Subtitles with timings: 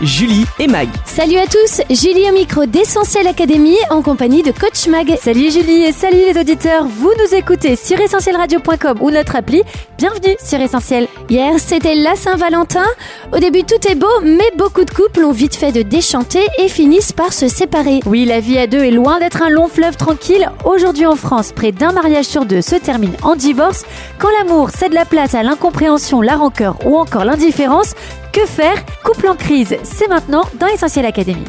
[0.00, 0.88] Julie et Mag.
[1.04, 5.16] Salut à tous, Julie au micro d'Essentiel Académie en compagnie de Coach Mag.
[5.20, 9.62] Salut Julie et salut les auditeurs, vous nous écoutez sur essentielradio.com ou notre appli.
[9.98, 11.06] Bienvenue sur Essentiel.
[11.28, 12.86] Hier, c'était la Saint-Valentin.
[13.32, 16.68] Au début, tout est beau, mais beaucoup de couples ont vite fait de déchanter et
[16.68, 18.00] finissent par se séparer.
[18.06, 20.50] Oui, la vie à deux est loin d'être un long fleuve tranquille.
[20.64, 23.84] Aujourd'hui en France, près d'un mariage sur deux se termine en divorce.
[24.18, 27.94] Quand l'amour cède la place à l'incompréhension, la rancœur ou encore l'indifférence,
[28.32, 28.74] que faire?
[29.04, 31.44] Couple en crise, c'est maintenant dans Essentiel Académie.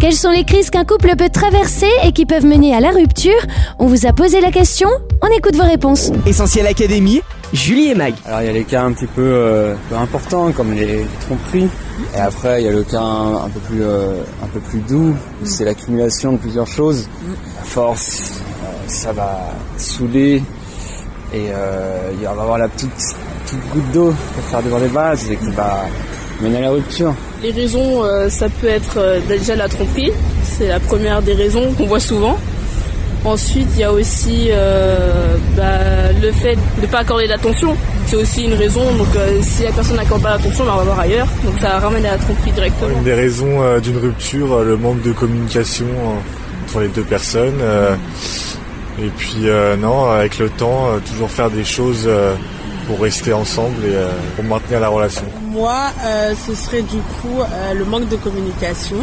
[0.00, 3.38] Quelles sont les crises qu'un couple peut traverser et qui peuvent mener à la rupture?
[3.78, 4.88] On vous a posé la question,
[5.22, 6.10] on écoute vos réponses.
[6.26, 7.22] Essentiel Académie,
[7.52, 8.14] Julie et Mag.
[8.26, 11.68] Alors il y a les cas un petit peu, euh, peu importants comme les tromperies.
[12.16, 14.80] Et après il y a le cas un, un peu plus euh, un peu plus
[14.80, 15.14] doux.
[15.42, 17.08] où C'est l'accumulation de plusieurs choses.
[17.60, 18.32] À force,
[18.64, 19.38] euh, ça va
[19.76, 20.42] saouler
[21.32, 22.90] et euh, il va y avoir la petite,
[23.52, 25.84] petite goutte d'eau pour faire devant les vases et qui va
[26.40, 27.14] mener à la rupture.
[27.42, 31.72] Les raisons, euh, ça peut être euh, déjà la tromperie, c'est la première des raisons
[31.72, 32.38] qu'on voit souvent.
[33.24, 38.16] Ensuite, il y a aussi euh, bah, le fait de ne pas accorder l'attention, c'est
[38.16, 38.80] aussi une raison.
[38.96, 41.28] Donc, euh, si la personne n'accorde pas l'attention, bah, on va voir ailleurs.
[41.44, 42.90] Donc, ça ramène à la tromperie directement.
[42.96, 45.86] Une des raisons euh, d'une rupture, le manque de communication
[46.64, 47.60] entre les deux personnes.
[47.60, 47.94] euh,
[49.00, 52.34] et puis euh, non, avec le temps, euh, toujours faire des choses euh,
[52.86, 55.24] pour rester ensemble et euh, pour maintenir la relation.
[55.50, 58.96] Moi, euh, ce serait du coup euh, le manque de communication,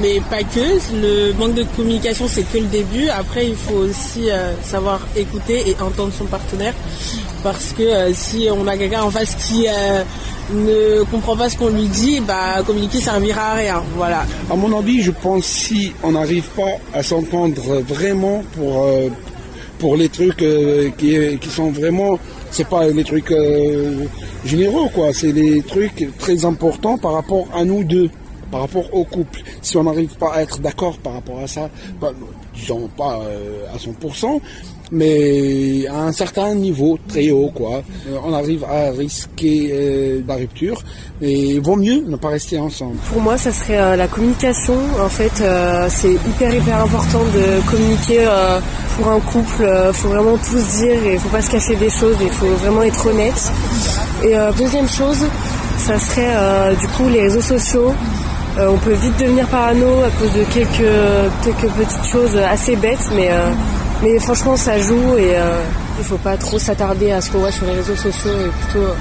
[0.00, 0.60] mais pas que.
[1.00, 3.08] Le manque de communication, c'est que le début.
[3.08, 6.74] Après, il faut aussi euh, savoir écouter et entendre son partenaire,
[7.42, 10.02] parce que euh, si on a quelqu'un en face qui euh,
[10.52, 13.82] ne comprend pas ce qu'on lui dit, bah communiquer servira à rien.
[13.96, 14.26] Voilà.
[14.50, 19.08] À mon avis, je pense si on n'arrive pas à s'entendre vraiment pour euh,
[19.78, 22.16] pour les trucs euh, qui, qui sont vraiment,
[22.52, 24.04] c'est pas les trucs euh,
[24.44, 28.10] généraux quoi, c'est les trucs très importants par rapport à nous deux,
[28.50, 29.40] par rapport au couple.
[29.62, 32.12] Si on n'arrive pas à être d'accord par rapport à ça, bah,
[32.54, 34.40] disons pas euh, à 100%,
[34.92, 40.34] mais à un certain niveau, très haut quoi, euh, on arrive à risquer euh, la
[40.36, 40.82] rupture
[41.22, 42.96] et vaut mieux ne pas rester ensemble.
[43.10, 44.74] Pour moi, ça serait euh, la communication.
[45.02, 45.42] En fait,
[45.88, 48.28] c'est hyper hyper important de communiquer
[48.96, 49.66] pour un couple.
[49.88, 52.16] Il faut vraiment tout se dire et il faut pas se cacher des choses.
[52.20, 53.52] Il faut vraiment être honnête.
[54.22, 55.24] Et deuxième chose,
[55.78, 57.94] ça serait du coup les réseaux sociaux.
[58.58, 60.92] On peut vite devenir parano à cause de quelques
[61.44, 63.30] quelques petites choses assez bêtes, mais
[64.02, 65.62] mais franchement, ça joue et euh,
[65.98, 68.86] il faut pas trop s'attarder à ce qu'on voit sur les réseaux sociaux et plutôt
[68.86, 68.94] euh,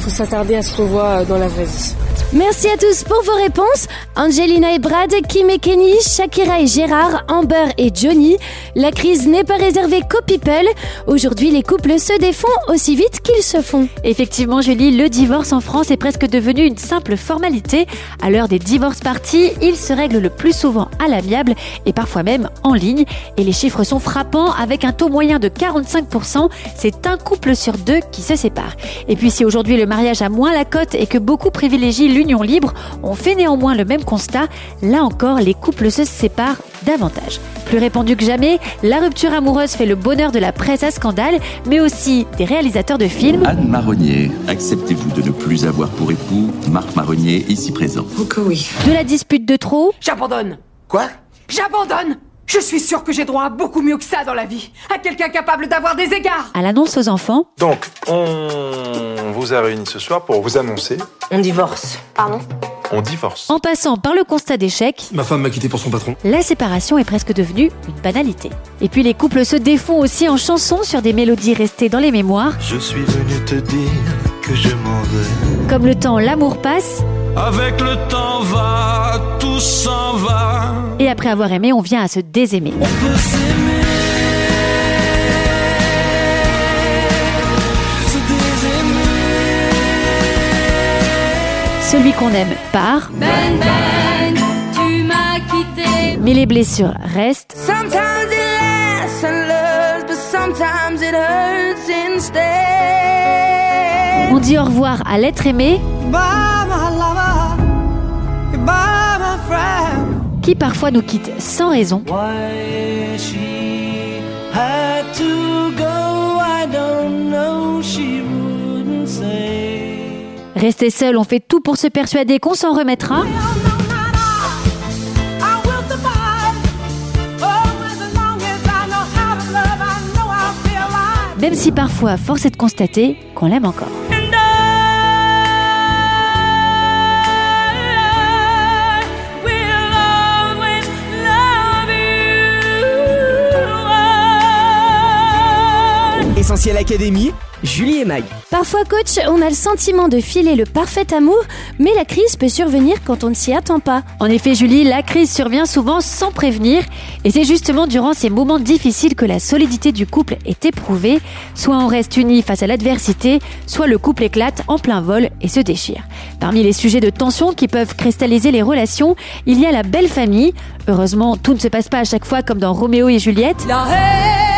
[0.00, 1.94] faut s'attarder à ce qu'on voit euh, dans la vraie vie.
[2.32, 3.86] Merci à tous pour vos réponses.
[4.16, 8.36] Angelina et Brad, Kim et Kenny, Shakira et Gérard, Amber et Johnny.
[8.74, 10.66] La crise n'est pas réservée qu'aux people.
[11.06, 13.88] Aujourd'hui, les couples se défont aussi vite qu'ils se font.
[14.02, 17.86] Effectivement, Julie, le divorce en France est presque devenu une simple formalité.
[18.22, 21.54] À l'heure des divorces parties, il se règle le plus souvent à l'amiable
[21.86, 23.04] et parfois même en ligne.
[23.36, 26.48] Et les chiffres sont frappants avec un taux moyen de 45%.
[26.76, 28.76] C'est un couple sur deux qui se sépare.
[29.08, 32.42] Et puis si aujourd'hui le mariage a moins la cote et que beaucoup privilégient l'union
[32.42, 32.72] libre,
[33.02, 34.46] on fait néanmoins le même constat.
[34.82, 37.40] Là encore, les couples se séparent davantage.
[37.66, 41.38] Plus répandu que jamais, la rupture amoureuse fait le bonheur de la presse à scandale,
[41.66, 43.44] mais aussi des réalisateurs de films.
[43.46, 48.04] Anne Marronnier, acceptez-vous de ne plus avoir pour époux Marc Marronnier, ici présent?
[48.04, 50.58] De la dispute de trop, J'abandonne.
[50.88, 51.08] Quoi?
[51.48, 52.18] J'abandonne.
[52.46, 54.70] Je suis sûre que j'ai droit à beaucoup mieux que ça dans la vie.
[54.94, 56.50] À quelqu'un capable d'avoir des égards.
[56.54, 60.98] à l'annonce aux enfants, Donc, on vous a réunis ce soir pour vous annoncer,
[61.30, 61.98] On divorce.
[62.14, 62.40] Pardon?
[62.92, 63.50] On divorce.
[63.50, 66.14] en passant par le constat d'échec, Ma femme m'a quitté pour son patron.
[66.22, 68.50] la séparation est presque devenue une banalité.
[68.82, 72.12] Et puis les couples se défont aussi en chansons sur des mélodies restées dans les
[72.12, 73.90] mémoires, Je suis venu te dire
[74.42, 75.68] que je m'en vais.
[75.68, 77.00] comme le temps l'amour passe,
[77.36, 80.72] Avec le temps va, tout s'en va.
[80.98, 82.72] et après avoir aimé, on vient à se désaimer.
[82.80, 83.82] On peut s'aimer.
[88.06, 89.04] Se désaimer.
[91.82, 93.26] Celui qu'on aime part, Ben
[93.60, 94.34] Ben,
[94.72, 96.16] tu m'as quitté.
[96.20, 97.54] mais les blessures restent.
[97.56, 103.03] Sometimes it lasts and loves, but sometimes it hurts instead.
[104.46, 105.80] Au revoir à l'être aimé,
[110.42, 112.04] qui parfois nous quitte sans raison.
[120.54, 123.24] Resté seul, on fait tout pour se persuader qu'on s'en remettra.
[131.40, 133.88] Même si parfois force est de constater qu'on l'aime encore.
[146.44, 147.32] Essentiel Académie,
[147.62, 148.22] Julie et Mag.
[148.50, 151.42] Parfois, coach, on a le sentiment de filer le parfait amour,
[151.78, 154.02] mais la crise peut survenir quand on ne s'y attend pas.
[154.20, 156.82] En effet, Julie, la crise survient souvent sans prévenir,
[157.24, 161.18] et c'est justement durant ces moments difficiles que la solidité du couple est éprouvée.
[161.54, 165.48] Soit on reste unis face à l'adversité, soit le couple éclate en plein vol et
[165.48, 166.02] se déchire.
[166.40, 169.16] Parmi les sujets de tension qui peuvent cristalliser les relations,
[169.46, 170.52] il y a la belle famille.
[170.88, 173.64] Heureusement, tout ne se passe pas à chaque fois comme dans Roméo et Juliette.
[173.66, 174.53] La haine, la haine.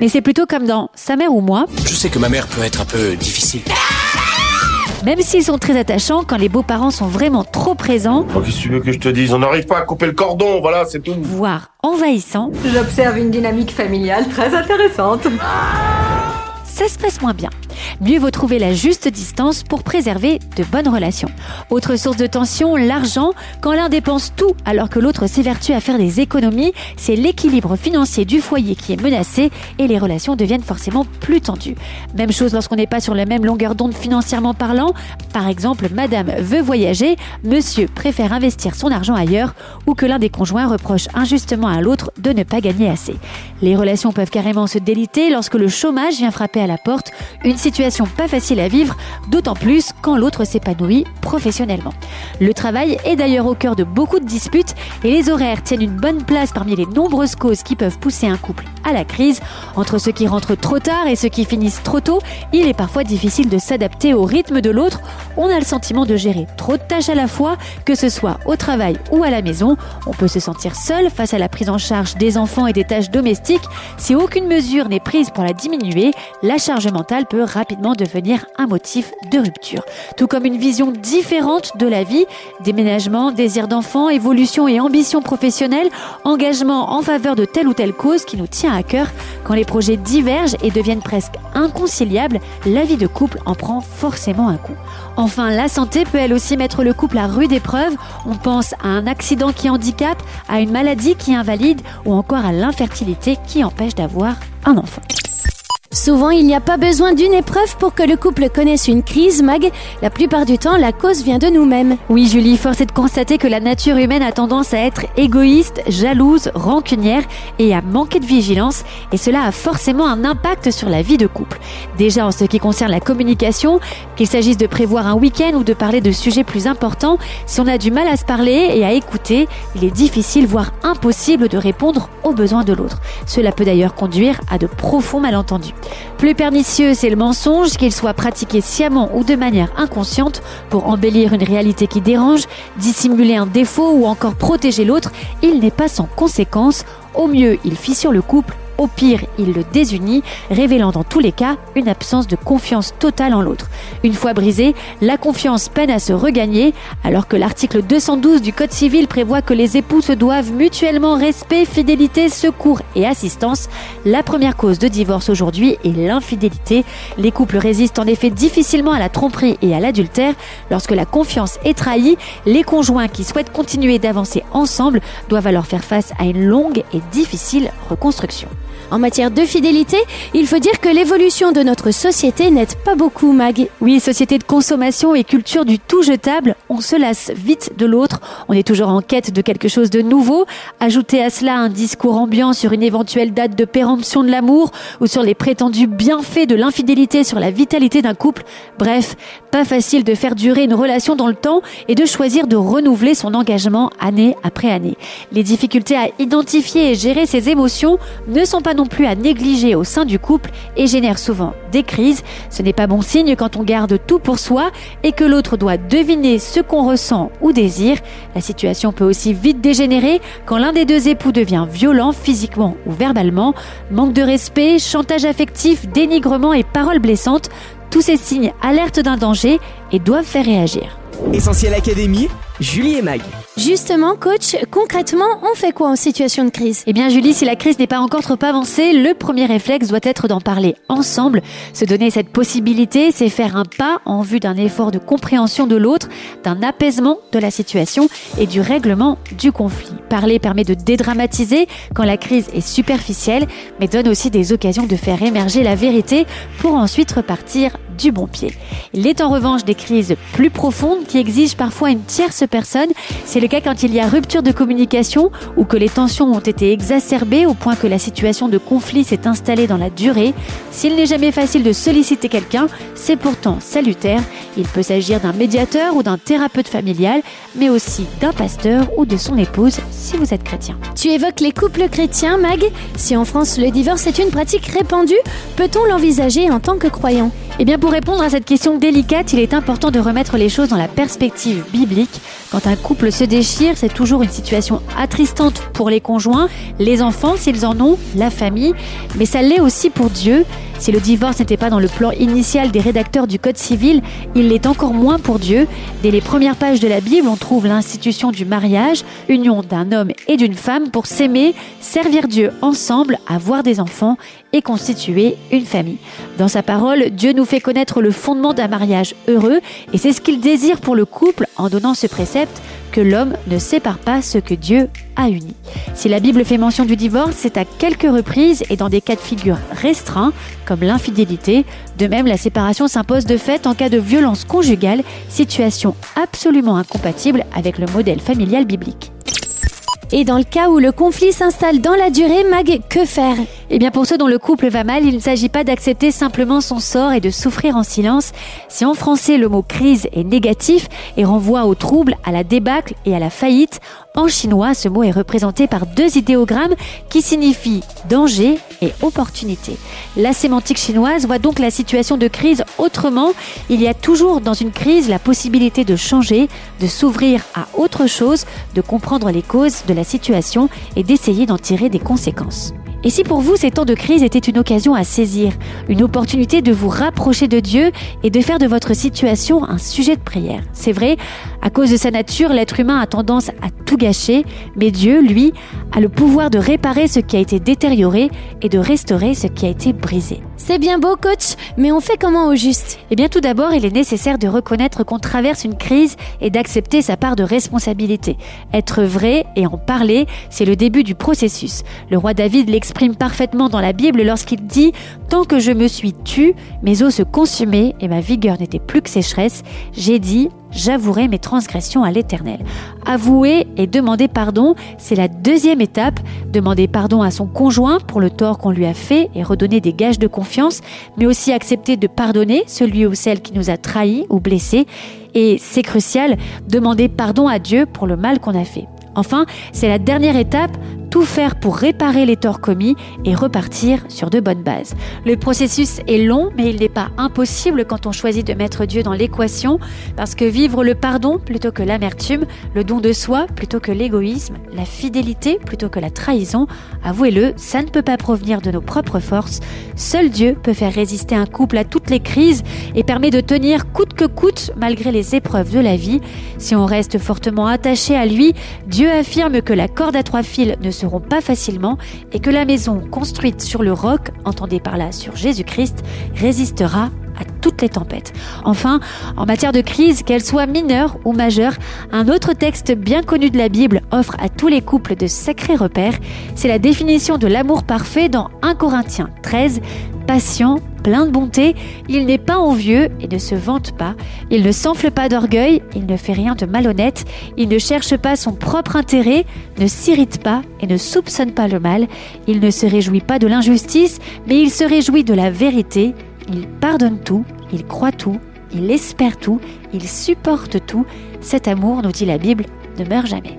[0.00, 1.66] Mais c'est plutôt comme dans Sa mère ou moi.
[1.84, 3.62] Je sais que ma mère peut être un peu difficile.
[5.04, 8.62] Même s'ils sont très attachants, quand les beaux-parents sont vraiment trop présents, Oh, Qu'est-ce que
[8.62, 9.32] tu veux que je te dise?
[9.32, 11.14] On n'arrive pas à couper le cordon, voilà, c'est tout.
[11.20, 15.26] voire envahissants, J'observe une dynamique familiale très intéressante.
[16.64, 17.50] ça se passe moins bien.
[18.00, 21.28] Mieux vaut trouver la juste distance pour préserver de bonnes relations.
[21.70, 23.32] Autre source de tension, l'argent.
[23.60, 28.24] Quand l'un dépense tout alors que l'autre s'évertue à faire des économies, c'est l'équilibre financier
[28.24, 31.76] du foyer qui est menacé et les relations deviennent forcément plus tendues.
[32.16, 34.92] Même chose lorsqu'on n'est pas sur la même longueur d'onde financièrement parlant.
[35.32, 39.54] Par exemple, madame veut voyager, monsieur préfère investir son argent ailleurs
[39.86, 43.16] ou que l'un des conjoints reproche injustement à l'autre de ne pas gagner assez.
[43.62, 47.12] Les relations peuvent carrément se déliter lorsque le chômage vient frapper à la porte,
[47.68, 48.96] situation pas facile à vivre,
[49.28, 51.92] d'autant plus quand l'autre s'épanouit professionnellement.
[52.40, 54.74] Le travail est d'ailleurs au cœur de beaucoup de disputes
[55.04, 58.38] et les horaires tiennent une bonne place parmi les nombreuses causes qui peuvent pousser un
[58.38, 59.40] couple à la crise.
[59.76, 62.20] Entre ceux qui rentrent trop tard et ceux qui finissent trop tôt,
[62.54, 65.00] il est parfois difficile de s'adapter au rythme de l'autre.
[65.36, 68.38] On a le sentiment de gérer trop de tâches à la fois, que ce soit
[68.46, 69.76] au travail ou à la maison.
[70.06, 72.84] On peut se sentir seul face à la prise en charge des enfants et des
[72.84, 73.68] tâches domestiques.
[73.98, 76.12] Si aucune mesure n'est prise pour la diminuer,
[76.42, 79.82] la charge mentale peut rapidement devenir un motif de rupture.
[80.16, 82.24] Tout comme une vision différente de la vie,
[82.62, 85.88] déménagement, désir d'enfant, évolution et ambition professionnelle,
[86.22, 89.08] engagement en faveur de telle ou telle cause qui nous tient à cœur.
[89.42, 94.48] Quand les projets divergent et deviennent presque inconciliables, la vie de couple en prend forcément
[94.48, 94.76] un coup.
[95.16, 97.96] Enfin, la santé peut elle aussi mettre le couple à rude épreuve.
[98.24, 102.52] On pense à un accident qui handicape, à une maladie qui invalide ou encore à
[102.52, 105.02] l'infertilité qui empêche d'avoir un enfant.
[105.98, 109.42] Souvent, il n'y a pas besoin d'une épreuve pour que le couple connaisse une crise,
[109.42, 109.68] Mag.
[110.00, 111.96] La plupart du temps, la cause vient de nous-mêmes.
[112.08, 115.82] Oui, Julie, force est de constater que la nature humaine a tendance à être égoïste,
[115.88, 117.24] jalouse, rancunière
[117.58, 121.26] et à manquer de vigilance, et cela a forcément un impact sur la vie de
[121.26, 121.58] couple.
[121.98, 123.80] Déjà en ce qui concerne la communication,
[124.14, 127.66] qu'il s'agisse de prévoir un week-end ou de parler de sujets plus importants, si on
[127.66, 131.58] a du mal à se parler et à écouter, il est difficile, voire impossible de
[131.58, 133.00] répondre aux besoins de l'autre.
[133.26, 135.74] Cela peut d'ailleurs conduire à de profonds malentendus.
[136.18, 141.32] Plus pernicieux, c'est le mensonge, qu'il soit pratiqué sciemment ou de manière inconsciente pour embellir
[141.32, 142.42] une réalité qui dérange,
[142.76, 145.12] dissimuler un défaut ou encore protéger l'autre,
[145.42, 146.84] il n'est pas sans conséquence.
[147.14, 151.32] Au mieux, il fissure le couple, au pire, il le désunit, révélant dans tous les
[151.32, 153.68] cas une absence de confiance totale en l'autre.
[154.04, 156.72] Une fois brisée, la confiance peine à se regagner,
[157.02, 161.64] alors que l'article 212 du Code civil prévoit que les époux se doivent mutuellement respect,
[161.64, 163.68] fidélité, secours et assistance.
[164.04, 166.84] La première cause de divorce aujourd'hui est l'infidélité.
[167.18, 170.34] Les couples résistent en effet difficilement à la tromperie et à l'adultère.
[170.70, 172.16] Lorsque la confiance est trahie,
[172.46, 177.00] les conjoints qui souhaitent continuer d'avancer ensemble doivent alors faire face à une longue et
[177.10, 178.48] difficile reconstruction.
[178.90, 179.98] En matière de fidélité,
[180.32, 183.68] il faut dire que l'évolution de notre société n'aide pas beaucoup, Mag.
[183.82, 188.20] Oui, société de consommation et culture du tout jetable, on se lasse vite de l'autre,
[188.48, 190.46] on est toujours en quête de quelque chose de nouveau.
[190.80, 194.70] Ajoutez à cela un discours ambiant sur une éventuelle date de péremption de l'amour
[195.02, 198.44] ou sur les prétendus bienfaits de l'infidélité sur la vitalité d'un couple.
[198.78, 199.16] Bref,
[199.50, 203.14] pas facile de faire durer une relation dans le temps et de choisir de renouveler
[203.14, 204.96] son engagement année après année.
[205.30, 209.74] Les difficultés à identifier et gérer ses émotions ne sont pas non plus à négliger
[209.74, 212.22] au sein du couple et génèrent souvent des crises.
[212.48, 214.70] Ce n'est pas bon signe quand on garde tout pour soi
[215.02, 217.98] et que l'autre doit deviner ce qu'on ressent ou désire.
[218.34, 222.92] La situation peut aussi vite dégénérer quand l'un des deux époux devient violent physiquement ou
[222.92, 223.54] verbalement.
[223.90, 227.50] Manque de respect, chantage affectif, dénigrement et paroles blessantes.
[227.90, 229.60] Tous ces signes alertent d'un danger
[229.92, 230.98] et doivent faire réagir.
[231.32, 232.28] Essentiel Académie,
[232.60, 233.20] Julie et Mag.
[233.56, 236.82] Justement, coach, concrètement, on fait quoi en situation de crise?
[236.88, 240.00] Eh bien, Julie, si la crise n'est pas encore trop avancée, le premier réflexe doit
[240.02, 241.42] être d'en parler ensemble.
[241.72, 245.76] Se donner cette possibilité, c'est faire un pas en vue d'un effort de compréhension de
[245.76, 246.08] l'autre,
[246.42, 249.94] d'un apaisement de la situation et du règlement du conflit.
[250.08, 253.46] Parler permet de dédramatiser quand la crise est superficielle,
[253.78, 256.26] mais donne aussi des occasions de faire émerger la vérité
[256.58, 258.52] pour ensuite repartir du bon pied.
[258.94, 262.88] Il est en revanche des crises plus profondes qui exigent parfois une tierce personne.
[263.24, 266.40] C'est le cas quand il y a rupture de communication ou que les tensions ont
[266.40, 270.34] été exacerbées au point que la situation de conflit s'est installée dans la durée.
[270.70, 274.22] S'il n'est jamais facile de solliciter quelqu'un, c'est pourtant salutaire.
[274.56, 277.22] Il peut s'agir d'un médiateur ou d'un thérapeute familial,
[277.54, 280.78] mais aussi d'un pasteur ou de son épouse si vous êtes chrétien.
[280.94, 282.64] Tu évoques les couples chrétiens, Mag.
[282.96, 285.14] Si en France le divorce est une pratique répandue,
[285.56, 287.30] peut-on l'envisager en tant que croyant?
[287.60, 290.68] Eh bien, pour répondre à cette question délicate, il est important de remettre les choses
[290.68, 292.20] dans la perspective biblique.
[292.52, 296.48] Quand un couple se déchire, c'est toujours une situation attristante pour les conjoints,
[296.78, 298.74] les enfants s'ils en ont, la famille,
[299.16, 300.44] mais ça l'est aussi pour Dieu.
[300.78, 304.00] Si le divorce n'était pas dans le plan initial des rédacteurs du Code civil,
[304.36, 305.66] il l'est encore moins pour Dieu.
[306.02, 310.12] Dès les premières pages de la Bible, on trouve l'institution du mariage, union d'un homme
[310.28, 314.16] et d'une femme pour s'aimer, servir Dieu ensemble, avoir des enfants
[314.52, 315.98] et constituer une famille.
[316.38, 319.60] Dans sa parole, Dieu nous fait connaître le fondement d'un mariage heureux
[319.92, 323.58] et c'est ce qu'il désire pour le couple en donnant ce précepte que l'homme ne
[323.58, 325.54] sépare pas ce que Dieu a uni.
[325.94, 329.14] Si la Bible fait mention du divorce, c'est à quelques reprises et dans des cas
[329.14, 330.32] de figure restreints,
[330.64, 331.64] comme l'infidélité.
[331.98, 337.44] De même, la séparation s'impose de fait en cas de violence conjugale, situation absolument incompatible
[337.54, 339.12] avec le modèle familial biblique.
[340.10, 343.36] Et dans le cas où le conflit s'installe dans la durée, Mag, que faire?
[343.70, 346.62] Eh bien pour ceux dont le couple va mal, il ne s'agit pas d'accepter simplement
[346.62, 348.32] son sort et de souffrir en silence.
[348.68, 352.94] Si en français le mot crise est négatif et renvoie au trouble, à la débâcle
[353.04, 353.80] et à la faillite,
[354.14, 356.74] en chinois ce mot est représenté par deux idéogrammes
[357.10, 359.76] qui signifient danger et opportunité.
[360.16, 363.32] La sémantique chinoise voit donc la situation de crise autrement.
[363.68, 366.48] Il y a toujours dans une crise la possibilité de changer,
[366.80, 371.58] de s'ouvrir à autre chose, de comprendre les causes de la situation et d'essayer d'en
[371.58, 372.72] tirer des conséquences.
[373.04, 375.52] Et si pour vous ces temps de crise étaient une occasion à saisir,
[375.88, 377.92] une opportunité de vous rapprocher de Dieu
[378.24, 380.62] et de faire de votre situation un sujet de prière.
[380.72, 381.16] C'est vrai,
[381.60, 384.44] à cause de sa nature, l'être humain a tendance à tout gâcher,
[384.76, 385.52] mais Dieu, lui,
[385.92, 388.30] a le pouvoir de réparer ce qui a été détérioré
[388.62, 390.40] et de restaurer ce qui a été brisé.
[390.56, 392.98] C'est bien beau, coach, mais on fait comment au juste?
[393.10, 397.00] Eh bien, tout d'abord, il est nécessaire de reconnaître qu'on traverse une crise et d'accepter
[397.02, 398.36] sa part de responsabilité.
[398.72, 401.82] Être vrai et en parler, c'est le début du processus.
[402.10, 404.92] Le roi David l'exprime parfaitement dans la Bible lorsqu'il dit
[405.28, 409.02] Tant que je me suis tu, mes os se consumaient et ma vigueur n'était plus
[409.02, 409.62] que sécheresse,
[409.92, 412.60] j'ai dit j'avouerai mes transgressions à l'Éternel.
[413.06, 416.20] Avouer et demander pardon, c'est la deuxième étape.
[416.52, 419.92] Demander pardon à son conjoint pour le tort qu'on lui a fait et redonner des
[419.92, 420.80] gages de confiance,
[421.16, 424.86] mais aussi accepter de pardonner celui ou celle qui nous a trahis ou blessés.
[425.34, 426.36] Et c'est crucial,
[426.68, 428.86] demander pardon à Dieu pour le mal qu'on a fait.
[429.14, 430.76] Enfin, c'est la dernière étape,
[431.10, 434.94] tout faire pour réparer les torts commis et repartir sur de bonnes bases.
[435.24, 439.02] Le processus est long, mais il n'est pas impossible quand on choisit de mettre Dieu
[439.02, 439.78] dans l'équation,
[440.16, 444.56] parce que vivre le pardon plutôt que l'amertume, le don de soi plutôt que l'égoïsme,
[444.72, 446.66] la fidélité plutôt que la trahison,
[447.04, 449.60] avouez-le, ça ne peut pas provenir de nos propres forces.
[449.96, 452.62] Seul Dieu peut faire résister un couple à toutes les crises
[452.94, 456.20] et permet de tenir coûte que coûte malgré les épreuves de la vie.
[456.58, 458.54] Si on reste fortement attaché à lui,
[458.86, 461.98] Dieu affirme que la corde à trois fils ne seront pas facilement
[462.32, 466.02] et que la maison construite sur le roc, entendez par là sur Jésus-Christ,
[466.34, 468.32] résistera à toutes les tempêtes.
[468.64, 469.00] Enfin,
[469.36, 471.74] en matière de crise, qu'elle soit mineure ou majeure,
[472.12, 475.76] un autre texte bien connu de la Bible offre à tous les couples de sacrés
[475.76, 476.18] repères.
[476.56, 479.80] C'est la définition de l'amour parfait dans 1 Corinthiens 13,
[480.26, 481.74] patient, plein de bonté,
[482.10, 484.14] il n'est pas envieux et ne se vante pas,
[484.50, 487.24] il ne s'enfle pas d'orgueil, il ne fait rien de malhonnête,
[487.56, 489.46] il ne cherche pas son propre intérêt,
[489.78, 492.08] ne s'irrite pas et ne soupçonne pas le mal,
[492.46, 496.14] il ne se réjouit pas de l'injustice, mais il se réjouit de la vérité,
[496.52, 498.38] il pardonne tout, il croit tout,
[498.74, 499.62] il espère tout,
[499.94, 501.06] il supporte tout.
[501.40, 502.66] Cet amour, nous dit la Bible,
[502.98, 503.58] ne meurt jamais.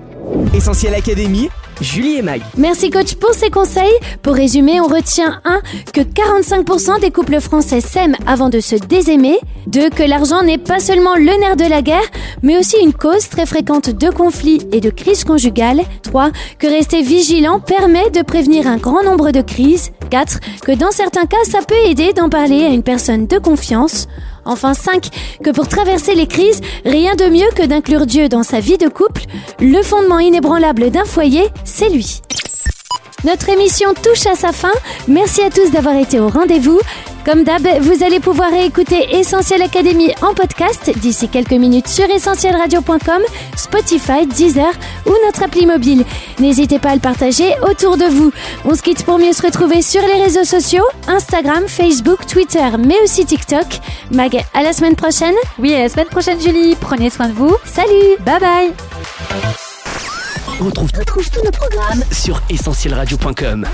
[0.54, 1.48] Essentiel Académie,
[1.80, 2.42] Julie et Mag.
[2.56, 3.92] Merci coach pour ces conseils.
[4.22, 5.60] Pour résumer, on retient 1.
[5.92, 9.38] que 45% des couples français s'aiment avant de se désaimer.
[9.66, 9.90] 2.
[9.90, 12.02] que l'argent n'est pas seulement le nerf de la guerre,
[12.42, 15.82] mais aussi une cause très fréquente de conflits et de crises conjugales.
[16.02, 16.30] 3.
[16.58, 19.92] que rester vigilant permet de prévenir un grand nombre de crises.
[20.10, 20.40] 4.
[20.64, 24.08] que dans certains cas, ça peut aider d'en parler à une personne de confiance.
[24.44, 25.08] Enfin 5.
[25.42, 28.88] Que pour traverser les crises, rien de mieux que d'inclure Dieu dans sa vie de
[28.88, 29.22] couple.
[29.60, 32.20] Le fondement inébranlable d'un foyer, c'est lui.
[33.24, 34.72] Notre émission touche à sa fin.
[35.06, 36.80] Merci à tous d'avoir été au rendez-vous.
[37.24, 43.22] Comme d'hab, vous allez pouvoir écouter Essentiel Académie en podcast d'ici quelques minutes sur essentielradio.com,
[43.56, 44.72] Spotify, Deezer
[45.06, 46.04] ou notre appli mobile.
[46.38, 48.32] N'hésitez pas à le partager autour de vous.
[48.64, 52.96] On se quitte pour mieux se retrouver sur les réseaux sociaux, Instagram, Facebook, Twitter, mais
[53.04, 53.66] aussi TikTok.
[54.10, 55.34] Mag, à la semaine prochaine.
[55.58, 56.74] Oui, à la semaine prochaine, Julie.
[56.80, 57.54] Prenez soin de vous.
[57.64, 58.16] Salut.
[58.24, 58.72] Bye bye.
[60.60, 63.66] On retrouve, tous nos programmes sur essentielradio.com.